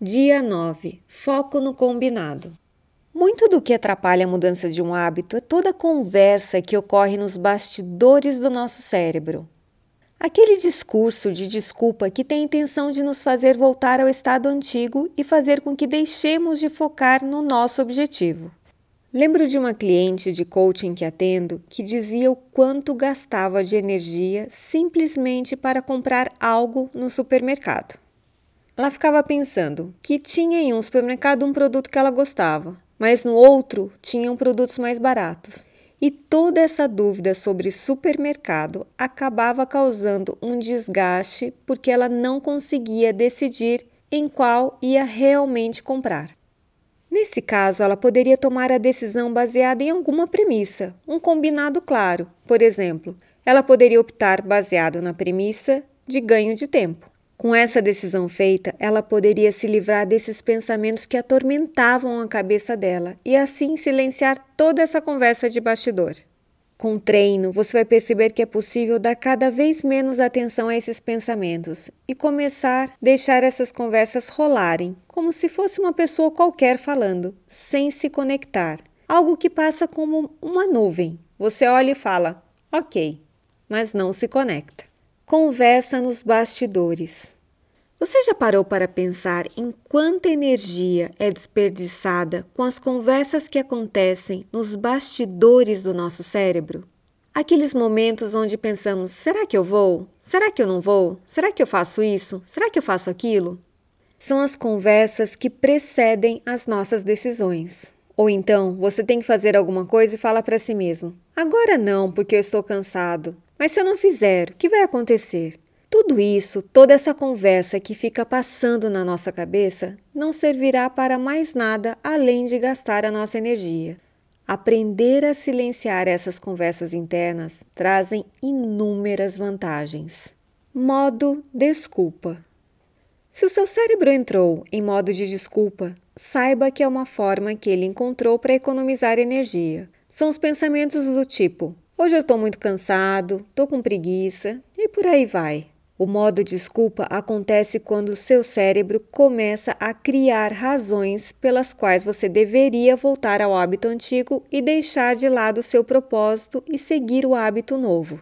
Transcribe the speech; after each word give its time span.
Dia 0.00 0.40
9 0.40 1.02
Foco 1.08 1.58
no 1.58 1.74
combinado. 1.74 2.52
Muito 3.12 3.48
do 3.48 3.60
que 3.60 3.74
atrapalha 3.74 4.26
a 4.26 4.28
mudança 4.28 4.70
de 4.70 4.80
um 4.80 4.94
hábito 4.94 5.36
é 5.36 5.40
toda 5.40 5.70
a 5.70 5.74
conversa 5.74 6.62
que 6.62 6.76
ocorre 6.76 7.16
nos 7.16 7.36
bastidores 7.36 8.38
do 8.38 8.48
nosso 8.48 8.80
cérebro. 8.80 9.48
Aquele 10.20 10.56
discurso 10.56 11.32
de 11.32 11.48
desculpa 11.48 12.08
que 12.10 12.22
tem 12.22 12.42
a 12.42 12.44
intenção 12.44 12.92
de 12.92 13.02
nos 13.02 13.24
fazer 13.24 13.56
voltar 13.56 14.00
ao 14.00 14.08
estado 14.08 14.48
antigo 14.48 15.10
e 15.16 15.24
fazer 15.24 15.62
com 15.62 15.74
que 15.74 15.84
deixemos 15.84 16.60
de 16.60 16.68
focar 16.68 17.26
no 17.26 17.42
nosso 17.42 17.82
objetivo. 17.82 18.52
Lembro 19.12 19.48
de 19.48 19.58
uma 19.58 19.74
cliente 19.74 20.30
de 20.30 20.44
coaching 20.44 20.94
que 20.94 21.04
atendo 21.04 21.60
que 21.68 21.82
dizia 21.82 22.30
o 22.30 22.36
quanto 22.36 22.94
gastava 22.94 23.64
de 23.64 23.74
energia 23.74 24.46
simplesmente 24.48 25.56
para 25.56 25.82
comprar 25.82 26.30
algo 26.38 26.88
no 26.94 27.10
supermercado. 27.10 27.98
Ela 28.78 28.90
ficava 28.90 29.20
pensando 29.24 29.92
que 30.00 30.20
tinha 30.20 30.60
em 30.60 30.72
um 30.72 30.80
supermercado 30.80 31.44
um 31.44 31.52
produto 31.52 31.90
que 31.90 31.98
ela 31.98 32.12
gostava, 32.12 32.76
mas 32.96 33.24
no 33.24 33.34
outro 33.34 33.92
tinham 34.00 34.36
produtos 34.36 34.78
mais 34.78 35.00
baratos. 35.00 35.66
E 36.00 36.12
toda 36.12 36.60
essa 36.60 36.86
dúvida 36.86 37.34
sobre 37.34 37.72
supermercado 37.72 38.86
acabava 38.96 39.66
causando 39.66 40.38
um 40.40 40.60
desgaste 40.60 41.52
porque 41.66 41.90
ela 41.90 42.08
não 42.08 42.38
conseguia 42.38 43.12
decidir 43.12 43.84
em 44.12 44.28
qual 44.28 44.78
ia 44.80 45.02
realmente 45.02 45.82
comprar. 45.82 46.30
Nesse 47.10 47.42
caso, 47.42 47.82
ela 47.82 47.96
poderia 47.96 48.38
tomar 48.38 48.70
a 48.70 48.78
decisão 48.78 49.32
baseada 49.32 49.82
em 49.82 49.90
alguma 49.90 50.28
premissa, 50.28 50.94
um 51.04 51.18
combinado 51.18 51.80
claro. 51.80 52.30
Por 52.46 52.62
exemplo, 52.62 53.18
ela 53.44 53.64
poderia 53.64 54.00
optar 54.00 54.40
baseado 54.40 55.02
na 55.02 55.12
premissa 55.12 55.82
de 56.06 56.20
ganho 56.20 56.54
de 56.54 56.68
tempo. 56.68 57.07
Com 57.38 57.54
essa 57.54 57.80
decisão 57.80 58.28
feita, 58.28 58.74
ela 58.80 59.00
poderia 59.00 59.52
se 59.52 59.68
livrar 59.68 60.04
desses 60.04 60.42
pensamentos 60.42 61.06
que 61.06 61.16
atormentavam 61.16 62.20
a 62.20 62.26
cabeça 62.26 62.76
dela 62.76 63.16
e 63.24 63.36
assim 63.36 63.76
silenciar 63.76 64.44
toda 64.56 64.82
essa 64.82 65.00
conversa 65.00 65.48
de 65.48 65.60
bastidor. 65.60 66.16
Com 66.76 66.98
treino, 66.98 67.52
você 67.52 67.74
vai 67.74 67.84
perceber 67.84 68.30
que 68.30 68.42
é 68.42 68.46
possível 68.46 68.98
dar 68.98 69.14
cada 69.14 69.52
vez 69.52 69.84
menos 69.84 70.18
atenção 70.18 70.66
a 70.66 70.76
esses 70.76 70.98
pensamentos 70.98 71.92
e 72.08 72.14
começar 72.14 72.88
a 72.88 72.92
deixar 73.00 73.44
essas 73.44 73.70
conversas 73.70 74.28
rolarem, 74.28 74.96
como 75.06 75.32
se 75.32 75.48
fosse 75.48 75.80
uma 75.80 75.92
pessoa 75.92 76.32
qualquer 76.32 76.76
falando, 76.76 77.36
sem 77.46 77.92
se 77.92 78.10
conectar. 78.10 78.80
Algo 79.08 79.36
que 79.36 79.48
passa 79.48 79.86
como 79.86 80.36
uma 80.42 80.66
nuvem. 80.66 81.20
Você 81.38 81.68
olha 81.68 81.92
e 81.92 81.94
fala, 81.94 82.42
ok, 82.72 83.22
mas 83.68 83.94
não 83.94 84.12
se 84.12 84.26
conecta. 84.26 84.87
Conversa 85.28 86.00
nos 86.00 86.22
bastidores. 86.22 87.36
Você 88.00 88.22
já 88.22 88.34
parou 88.34 88.64
para 88.64 88.88
pensar 88.88 89.44
em 89.58 89.74
quanta 89.86 90.26
energia 90.26 91.10
é 91.18 91.30
desperdiçada 91.30 92.46
com 92.54 92.62
as 92.62 92.78
conversas 92.78 93.46
que 93.46 93.58
acontecem 93.58 94.46
nos 94.50 94.74
bastidores 94.74 95.82
do 95.82 95.92
nosso 95.92 96.22
cérebro? 96.22 96.88
Aqueles 97.34 97.74
momentos 97.74 98.34
onde 98.34 98.56
pensamos: 98.56 99.10
será 99.10 99.44
que 99.44 99.54
eu 99.54 99.62
vou? 99.62 100.08
Será 100.18 100.50
que 100.50 100.62
eu 100.62 100.66
não 100.66 100.80
vou? 100.80 101.18
Será 101.26 101.52
que 101.52 101.62
eu 101.62 101.66
faço 101.66 102.02
isso? 102.02 102.42
Será 102.46 102.70
que 102.70 102.78
eu 102.78 102.82
faço 102.82 103.10
aquilo? 103.10 103.60
São 104.18 104.40
as 104.40 104.56
conversas 104.56 105.36
que 105.36 105.50
precedem 105.50 106.40
as 106.46 106.66
nossas 106.66 107.02
decisões. 107.02 107.92
Ou 108.16 108.30
então 108.30 108.76
você 108.76 109.04
tem 109.04 109.18
que 109.18 109.26
fazer 109.26 109.58
alguma 109.58 109.84
coisa 109.84 110.14
e 110.14 110.18
fala 110.18 110.42
para 110.42 110.58
si 110.58 110.74
mesmo: 110.74 111.14
agora 111.36 111.76
não, 111.76 112.10
porque 112.10 112.34
eu 112.34 112.40
estou 112.40 112.62
cansado. 112.62 113.36
Mas 113.58 113.72
se 113.72 113.80
eu 113.80 113.84
não 113.84 113.96
fizer, 113.96 114.50
o 114.50 114.54
que 114.54 114.68
vai 114.68 114.82
acontecer? 114.82 115.58
Tudo 115.90 116.20
isso, 116.20 116.62
toda 116.62 116.92
essa 116.92 117.14
conversa 117.14 117.80
que 117.80 117.94
fica 117.94 118.24
passando 118.24 118.90
na 118.90 119.04
nossa 119.04 119.32
cabeça, 119.32 119.96
não 120.14 120.32
servirá 120.32 120.88
para 120.88 121.18
mais 121.18 121.54
nada 121.54 121.96
além 122.04 122.44
de 122.44 122.58
gastar 122.58 123.04
a 123.04 123.10
nossa 123.10 123.38
energia. 123.38 123.96
Aprender 124.46 125.24
a 125.24 125.34
silenciar 125.34 126.06
essas 126.06 126.38
conversas 126.38 126.94
internas 126.94 127.62
trazem 127.74 128.24
inúmeras 128.42 129.36
vantagens. 129.36 130.32
Modo 130.72 131.42
desculpa. 131.52 132.42
Se 133.32 133.44
o 133.44 133.50
seu 133.50 133.66
cérebro 133.66 134.10
entrou 134.10 134.64
em 134.70 134.80
modo 134.80 135.12
de 135.12 135.26
desculpa, 135.26 135.94
saiba 136.16 136.70
que 136.70 136.82
é 136.82 136.88
uma 136.88 137.06
forma 137.06 137.54
que 137.54 137.70
ele 137.70 137.86
encontrou 137.86 138.38
para 138.38 138.54
economizar 138.54 139.18
energia. 139.18 139.88
São 140.10 140.28
os 140.28 140.38
pensamentos 140.38 141.04
do 141.04 141.24
tipo: 141.24 141.74
Hoje 142.00 142.14
eu 142.14 142.20
estou 142.20 142.38
muito 142.38 142.60
cansado, 142.60 143.44
estou 143.50 143.66
com 143.66 143.82
preguiça 143.82 144.62
e 144.78 144.88
por 144.88 145.04
aí 145.04 145.26
vai. 145.26 145.66
O 145.98 146.06
modo 146.06 146.44
desculpa 146.44 147.02
acontece 147.10 147.80
quando 147.80 148.10
o 148.10 148.16
seu 148.16 148.44
cérebro 148.44 149.00
começa 149.10 149.72
a 149.80 149.92
criar 149.92 150.52
razões 150.52 151.32
pelas 151.32 151.74
quais 151.74 152.04
você 152.04 152.28
deveria 152.28 152.94
voltar 152.94 153.42
ao 153.42 153.52
hábito 153.52 153.88
antigo 153.88 154.44
e 154.48 154.62
deixar 154.62 155.16
de 155.16 155.28
lado 155.28 155.58
o 155.58 155.62
seu 155.62 155.82
propósito 155.82 156.62
e 156.68 156.78
seguir 156.78 157.26
o 157.26 157.34
hábito 157.34 157.76
novo. 157.76 158.20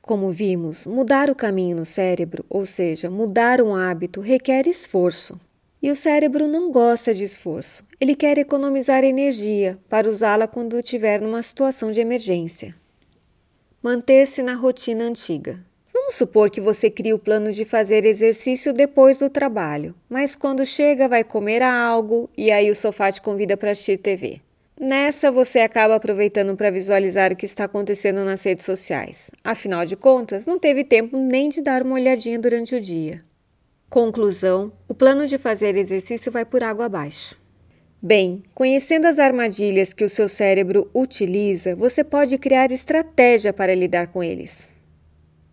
Como 0.00 0.30
vimos, 0.30 0.86
mudar 0.86 1.28
o 1.28 1.34
caminho 1.34 1.76
no 1.76 1.84
cérebro, 1.84 2.46
ou 2.48 2.64
seja, 2.64 3.10
mudar 3.10 3.60
um 3.60 3.74
hábito, 3.74 4.20
requer 4.20 4.68
esforço. 4.68 5.40
E 5.82 5.90
o 5.90 5.96
cérebro 5.96 6.46
não 6.46 6.70
gosta 6.70 7.12
de 7.12 7.24
esforço. 7.24 7.84
Ele 8.00 8.14
quer 8.14 8.38
economizar 8.38 9.02
energia 9.02 9.76
para 9.88 10.08
usá-la 10.08 10.46
quando 10.46 10.78
estiver 10.78 11.20
numa 11.20 11.42
situação 11.42 11.90
de 11.90 11.98
emergência. 11.98 12.76
Manter-se 13.80 14.42
na 14.42 14.54
rotina 14.54 15.04
antiga. 15.04 15.60
Vamos 15.94 16.16
supor 16.16 16.50
que 16.50 16.60
você 16.60 16.90
cria 16.90 17.14
o 17.14 17.18
plano 17.18 17.52
de 17.52 17.64
fazer 17.64 18.04
exercício 18.04 18.72
depois 18.72 19.20
do 19.20 19.30
trabalho, 19.30 19.94
mas 20.08 20.34
quando 20.34 20.66
chega 20.66 21.06
vai 21.06 21.22
comer 21.22 21.62
algo 21.62 22.28
e 22.36 22.50
aí 22.50 22.72
o 22.72 22.74
sofá 22.74 23.12
te 23.12 23.22
convida 23.22 23.56
para 23.56 23.70
assistir 23.70 23.98
TV. 23.98 24.40
Nessa, 24.80 25.30
você 25.30 25.60
acaba 25.60 25.94
aproveitando 25.94 26.56
para 26.56 26.72
visualizar 26.72 27.32
o 27.32 27.36
que 27.36 27.46
está 27.46 27.64
acontecendo 27.64 28.24
nas 28.24 28.42
redes 28.42 28.64
sociais. 28.64 29.30
Afinal 29.44 29.86
de 29.86 29.94
contas, 29.94 30.44
não 30.44 30.58
teve 30.58 30.82
tempo 30.82 31.16
nem 31.16 31.48
de 31.48 31.62
dar 31.62 31.84
uma 31.84 31.94
olhadinha 31.94 32.38
durante 32.38 32.74
o 32.74 32.80
dia. 32.80 33.22
Conclusão: 33.88 34.72
o 34.88 34.94
plano 34.94 35.24
de 35.24 35.38
fazer 35.38 35.76
exercício 35.76 36.32
vai 36.32 36.44
por 36.44 36.64
água 36.64 36.86
abaixo. 36.86 37.37
Bem, 38.00 38.44
conhecendo 38.54 39.08
as 39.08 39.18
armadilhas 39.18 39.92
que 39.92 40.04
o 40.04 40.08
seu 40.08 40.28
cérebro 40.28 40.88
utiliza, 40.94 41.74
você 41.74 42.04
pode 42.04 42.38
criar 42.38 42.70
estratégia 42.70 43.52
para 43.52 43.74
lidar 43.74 44.06
com 44.06 44.22
eles. 44.22 44.68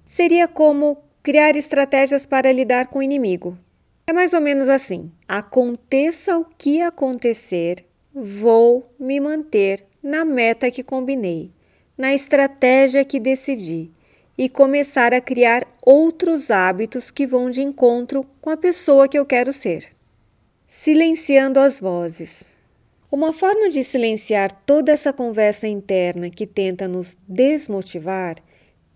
Seria 0.06 0.48
como 0.48 0.96
criar 1.24 1.58
estratégias 1.58 2.24
para 2.24 2.52
lidar 2.52 2.86
com 2.86 3.00
o 3.00 3.04
inimigo. 3.04 3.58
É 4.06 4.14
mais 4.14 4.32
ou 4.32 4.42
menos 4.42 4.70
assim: 4.70 5.12
aconteça 5.28 6.38
o 6.38 6.46
que 6.46 6.82
acontecer, 6.82 7.84
vou 8.14 8.94
me 9.00 9.20
manter 9.20 9.84
na 10.04 10.24
meta 10.24 10.70
que 10.70 10.84
combinei, 10.84 11.52
na 11.98 12.14
estratégia 12.14 13.04
que 13.04 13.20
decidi 13.20 13.90
e 14.38 14.48
começar 14.48 15.16
a 15.16 15.22
criar 15.22 15.66
outros 15.82 16.52
hábitos 16.52 17.10
que 17.10 17.26
vão 17.26 17.50
de 17.50 17.64
encontro 17.64 18.24
com 18.40 18.52
a 18.52 18.58
pessoa 18.58 19.08
que 19.08 19.18
eu 19.18 19.26
quero 19.26 19.52
ser. 19.52 19.95
Silenciando 20.68 21.60
as 21.60 21.80
vozes. 21.80 22.44
Uma 23.12 23.32
forma 23.32 23.70
de 23.70 23.84
silenciar 23.84 24.52
toda 24.66 24.92
essa 24.92 25.14
conversa 25.14 25.68
interna 25.68 26.30
que 26.30 26.48
tenta 26.48 26.88
nos 26.88 27.16
desmotivar, 27.28 28.38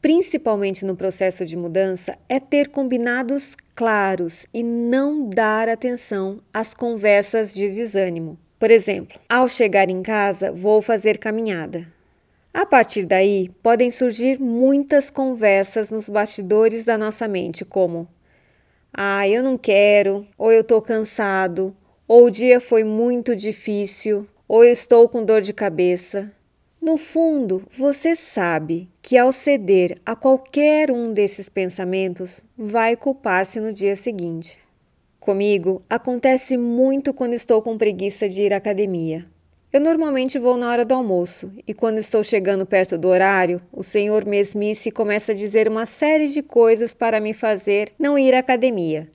principalmente 0.02 0.84
no 0.84 0.96
processo 0.96 1.46
de 1.46 1.56
mudança, 1.56 2.18
é 2.28 2.40
ter 2.40 2.69
combinados 2.69 3.56
claros 3.75 4.47
e 4.52 4.63
não 4.63 5.30
dar 5.30 5.69
atenção 5.69 6.41
às 6.52 6.74
conversas 6.74 7.53
de 7.53 7.68
desânimo. 7.68 8.38
Por 8.59 8.72
exemplo, 8.72 9.19
ao 9.30 9.47
chegar 9.47 9.91
em 9.91 10.01
casa, 10.01 10.51
vou 10.51 10.81
fazer 10.81 11.19
caminhada. 11.19 11.88
A 12.51 12.66
partir 12.66 13.06
daí, 13.06 13.50
podem 13.62 13.91
surgir 13.91 14.40
muitas 14.40 15.12
conversas 15.12 15.91
nos 15.91 16.09
bastidores 16.09 16.84
da 16.84 16.97
nossa 16.97 17.28
mente, 17.28 17.63
como: 17.63 18.07
ah, 18.94 19.27
eu 19.27 19.44
não 19.44 19.57
quero, 19.57 20.27
ou 20.38 20.51
eu 20.51 20.61
estou 20.61 20.81
cansado, 20.81 21.75
ou 22.07 22.25
o 22.25 22.31
dia 22.31 22.59
foi 22.59 22.83
muito 22.83 23.36
difícil, 23.36 24.27
ou 24.47 24.63
eu 24.63 24.71
estou 24.71 25.07
com 25.07 25.24
dor 25.24 25.41
de 25.41 25.53
cabeça. 25.53 26.31
No 26.81 26.97
fundo, 26.97 27.63
você 27.77 28.15
sabe 28.15 28.89
que 29.01 29.18
ao 29.18 29.31
ceder 29.31 29.97
a 30.06 30.15
qualquer 30.15 30.89
um 30.89 31.12
desses 31.12 31.50
pensamentos, 31.50 32.44
vai 32.57 32.95
culpar-se 32.95 33.59
no 33.59 33.74
dia 33.74 33.95
seguinte. 33.95 34.59
Comigo, 35.19 35.83
acontece 35.89 36.57
muito 36.57 37.13
quando 37.13 37.33
estou 37.33 37.62
com 37.62 37.77
preguiça 37.77 38.30
de 38.30 38.42
ir 38.42 38.53
à 38.53 38.57
academia. 38.57 39.25
Eu 39.71 39.80
normalmente 39.80 40.39
vou 40.39 40.57
na 40.57 40.68
hora 40.68 40.83
do 40.83 40.95
almoço 40.95 41.54
e 41.68 41.75
quando 41.75 42.00
estou 42.00 42.24
chegando 42.24 42.66
perto 42.66 42.98
do 42.98 43.07
horário, 43.07 43.62
o 43.71 43.83
senhor 43.83 44.25
mesmice 44.25 44.89
começa 44.89 45.31
a 45.31 45.36
dizer 45.36 45.68
uma 45.68 45.86
série 45.86 46.27
de 46.27 46.42
coisas 46.42 46.92
para 46.92 47.19
me 47.19 47.36
fazer 47.36 47.94
não 48.00 48.18
ir 48.18 48.33
à 48.33 48.39
academia. 48.39 49.07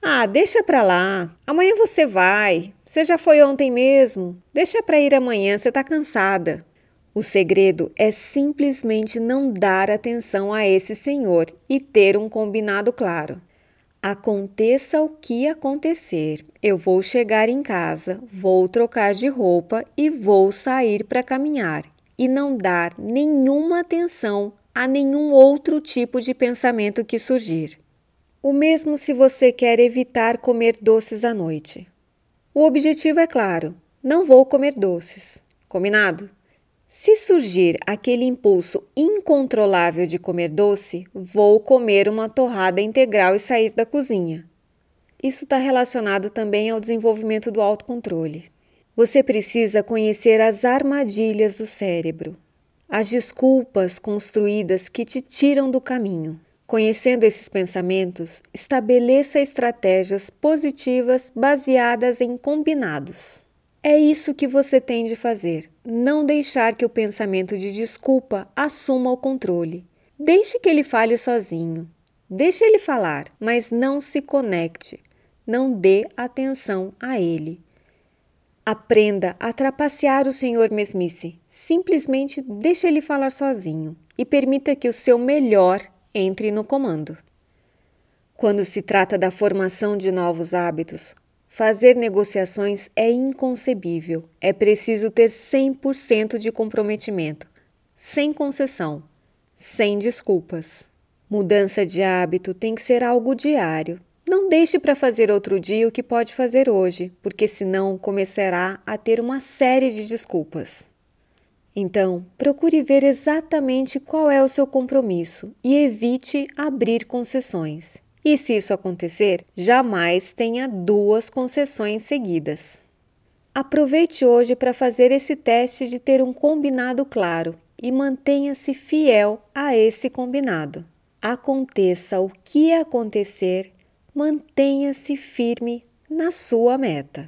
Ah, 0.00 0.24
deixa 0.24 0.62
para 0.62 0.84
lá. 0.84 1.36
Amanhã 1.44 1.74
você 1.76 2.06
vai. 2.06 2.72
Você 2.84 3.02
já 3.02 3.18
foi 3.18 3.42
ontem 3.42 3.68
mesmo. 3.68 4.40
Deixa 4.54 4.80
para 4.80 5.00
ir 5.00 5.12
amanhã, 5.12 5.58
você 5.58 5.70
está 5.70 5.82
cansada. 5.82 6.64
O 7.12 7.20
segredo 7.20 7.90
é 7.96 8.12
simplesmente 8.12 9.18
não 9.18 9.52
dar 9.52 9.90
atenção 9.90 10.54
a 10.54 10.64
esse 10.64 10.94
senhor 10.94 11.46
e 11.68 11.80
ter 11.80 12.16
um 12.16 12.28
combinado 12.28 12.92
claro. 12.92 13.40
Aconteça 14.02 15.02
o 15.02 15.08
que 15.08 15.48
acontecer, 15.48 16.44
eu 16.62 16.78
vou 16.78 17.02
chegar 17.02 17.48
em 17.48 17.62
casa, 17.62 18.20
vou 18.32 18.68
trocar 18.68 19.14
de 19.14 19.28
roupa 19.28 19.84
e 19.96 20.08
vou 20.08 20.52
sair 20.52 21.04
para 21.04 21.22
caminhar 21.22 21.84
e 22.18 22.28
não 22.28 22.56
dar 22.56 22.94
nenhuma 22.98 23.80
atenção 23.80 24.52
a 24.74 24.86
nenhum 24.86 25.32
outro 25.32 25.80
tipo 25.80 26.20
de 26.20 26.34
pensamento 26.34 27.04
que 27.04 27.18
surgir. 27.18 27.78
O 28.42 28.52
mesmo 28.52 28.96
se 28.96 29.12
você 29.12 29.50
quer 29.50 29.80
evitar 29.80 30.38
comer 30.38 30.76
doces 30.80 31.24
à 31.24 31.34
noite. 31.34 31.88
O 32.54 32.64
objetivo 32.64 33.18
é 33.18 33.26
claro: 33.26 33.74
não 34.02 34.24
vou 34.24 34.46
comer 34.46 34.74
doces. 34.74 35.42
Combinado? 35.68 36.30
Se 36.98 37.14
surgir 37.14 37.76
aquele 37.86 38.24
impulso 38.24 38.82
incontrolável 38.96 40.06
de 40.06 40.18
comer 40.18 40.48
doce, 40.48 41.04
vou 41.12 41.60
comer 41.60 42.08
uma 42.08 42.26
torrada 42.26 42.80
integral 42.80 43.36
e 43.36 43.38
sair 43.38 43.70
da 43.70 43.84
cozinha. 43.84 44.48
Isso 45.22 45.44
está 45.44 45.58
relacionado 45.58 46.30
também 46.30 46.70
ao 46.70 46.80
desenvolvimento 46.80 47.50
do 47.50 47.60
autocontrole. 47.60 48.50
Você 48.96 49.22
precisa 49.22 49.82
conhecer 49.82 50.40
as 50.40 50.64
armadilhas 50.64 51.54
do 51.54 51.66
cérebro, 51.66 52.34
as 52.88 53.10
desculpas 53.10 53.98
construídas 53.98 54.88
que 54.88 55.04
te 55.04 55.20
tiram 55.20 55.70
do 55.70 55.82
caminho. 55.82 56.40
Conhecendo 56.66 57.24
esses 57.24 57.46
pensamentos, 57.46 58.42
estabeleça 58.54 59.38
estratégias 59.38 60.30
positivas 60.30 61.30
baseadas 61.36 62.22
em 62.22 62.38
combinados. 62.38 63.45
É 63.88 63.96
isso 63.96 64.34
que 64.34 64.48
você 64.48 64.80
tem 64.80 65.04
de 65.04 65.14
fazer. 65.14 65.70
Não 65.84 66.26
deixar 66.26 66.74
que 66.74 66.84
o 66.84 66.88
pensamento 66.88 67.56
de 67.56 67.72
desculpa 67.72 68.48
assuma 68.56 69.12
o 69.12 69.16
controle. 69.16 69.86
Deixe 70.18 70.58
que 70.58 70.68
ele 70.68 70.82
fale 70.82 71.16
sozinho. 71.16 71.88
Deixe 72.28 72.64
ele 72.64 72.80
falar, 72.80 73.26
mas 73.38 73.70
não 73.70 74.00
se 74.00 74.20
conecte. 74.20 75.00
Não 75.46 75.72
dê 75.72 76.04
atenção 76.16 76.92
a 76.98 77.20
ele. 77.20 77.60
Aprenda 78.64 79.36
a 79.38 79.52
trapacear 79.52 80.26
o 80.26 80.32
Senhor 80.32 80.68
mesmice. 80.72 81.38
Simplesmente 81.48 82.42
deixe 82.42 82.88
ele 82.88 83.00
falar 83.00 83.30
sozinho 83.30 83.96
e 84.18 84.24
permita 84.24 84.74
que 84.74 84.88
o 84.88 84.92
seu 84.92 85.16
melhor 85.16 85.80
entre 86.12 86.50
no 86.50 86.64
comando. 86.64 87.16
Quando 88.34 88.64
se 88.64 88.82
trata 88.82 89.16
da 89.16 89.30
formação 89.30 89.96
de 89.96 90.10
novos 90.10 90.52
hábitos, 90.52 91.14
Fazer 91.48 91.96
negociações 91.96 92.90
é 92.94 93.10
inconcebível. 93.10 94.28
É 94.40 94.52
preciso 94.52 95.10
ter 95.10 95.30
100% 95.30 96.38
de 96.38 96.52
comprometimento, 96.52 97.48
sem 97.96 98.32
concessão, 98.32 99.02
sem 99.56 99.98
desculpas. 99.98 100.86
Mudança 101.28 101.86
de 101.86 102.02
hábito 102.02 102.52
tem 102.52 102.74
que 102.74 102.82
ser 102.82 103.02
algo 103.02 103.34
diário. 103.34 103.98
Não 104.28 104.48
deixe 104.48 104.78
para 104.78 104.94
fazer 104.94 105.30
outro 105.30 105.58
dia 105.58 105.88
o 105.88 105.92
que 105.92 106.02
pode 106.02 106.34
fazer 106.34 106.68
hoje, 106.68 107.12
porque 107.22 107.48
senão 107.48 107.96
começará 107.96 108.80
a 108.84 108.98
ter 108.98 109.20
uma 109.20 109.40
série 109.40 109.90
de 109.90 110.06
desculpas. 110.06 110.86
Então, 111.74 112.24
procure 112.38 112.82
ver 112.82 113.04
exatamente 113.04 114.00
qual 114.00 114.30
é 114.30 114.42
o 114.42 114.48
seu 114.48 114.66
compromisso 114.66 115.54
e 115.62 115.76
evite 115.76 116.46
abrir 116.56 117.04
concessões. 117.04 118.05
E 118.28 118.36
se 118.36 118.56
isso 118.56 118.74
acontecer, 118.74 119.44
jamais 119.54 120.32
tenha 120.32 120.66
duas 120.66 121.30
concessões 121.30 122.02
seguidas. 122.02 122.82
Aproveite 123.54 124.26
hoje 124.26 124.56
para 124.56 124.74
fazer 124.74 125.12
esse 125.12 125.36
teste 125.36 125.86
de 125.86 126.00
ter 126.00 126.20
um 126.20 126.32
combinado 126.32 127.04
claro 127.04 127.56
e 127.80 127.92
mantenha-se 127.92 128.74
fiel 128.74 129.40
a 129.54 129.76
esse 129.76 130.10
combinado. 130.10 130.84
Aconteça 131.22 132.18
o 132.18 132.28
que 132.44 132.72
acontecer, 132.72 133.70
mantenha-se 134.12 135.14
firme 135.14 135.84
na 136.10 136.32
sua 136.32 136.76
meta. 136.76 137.26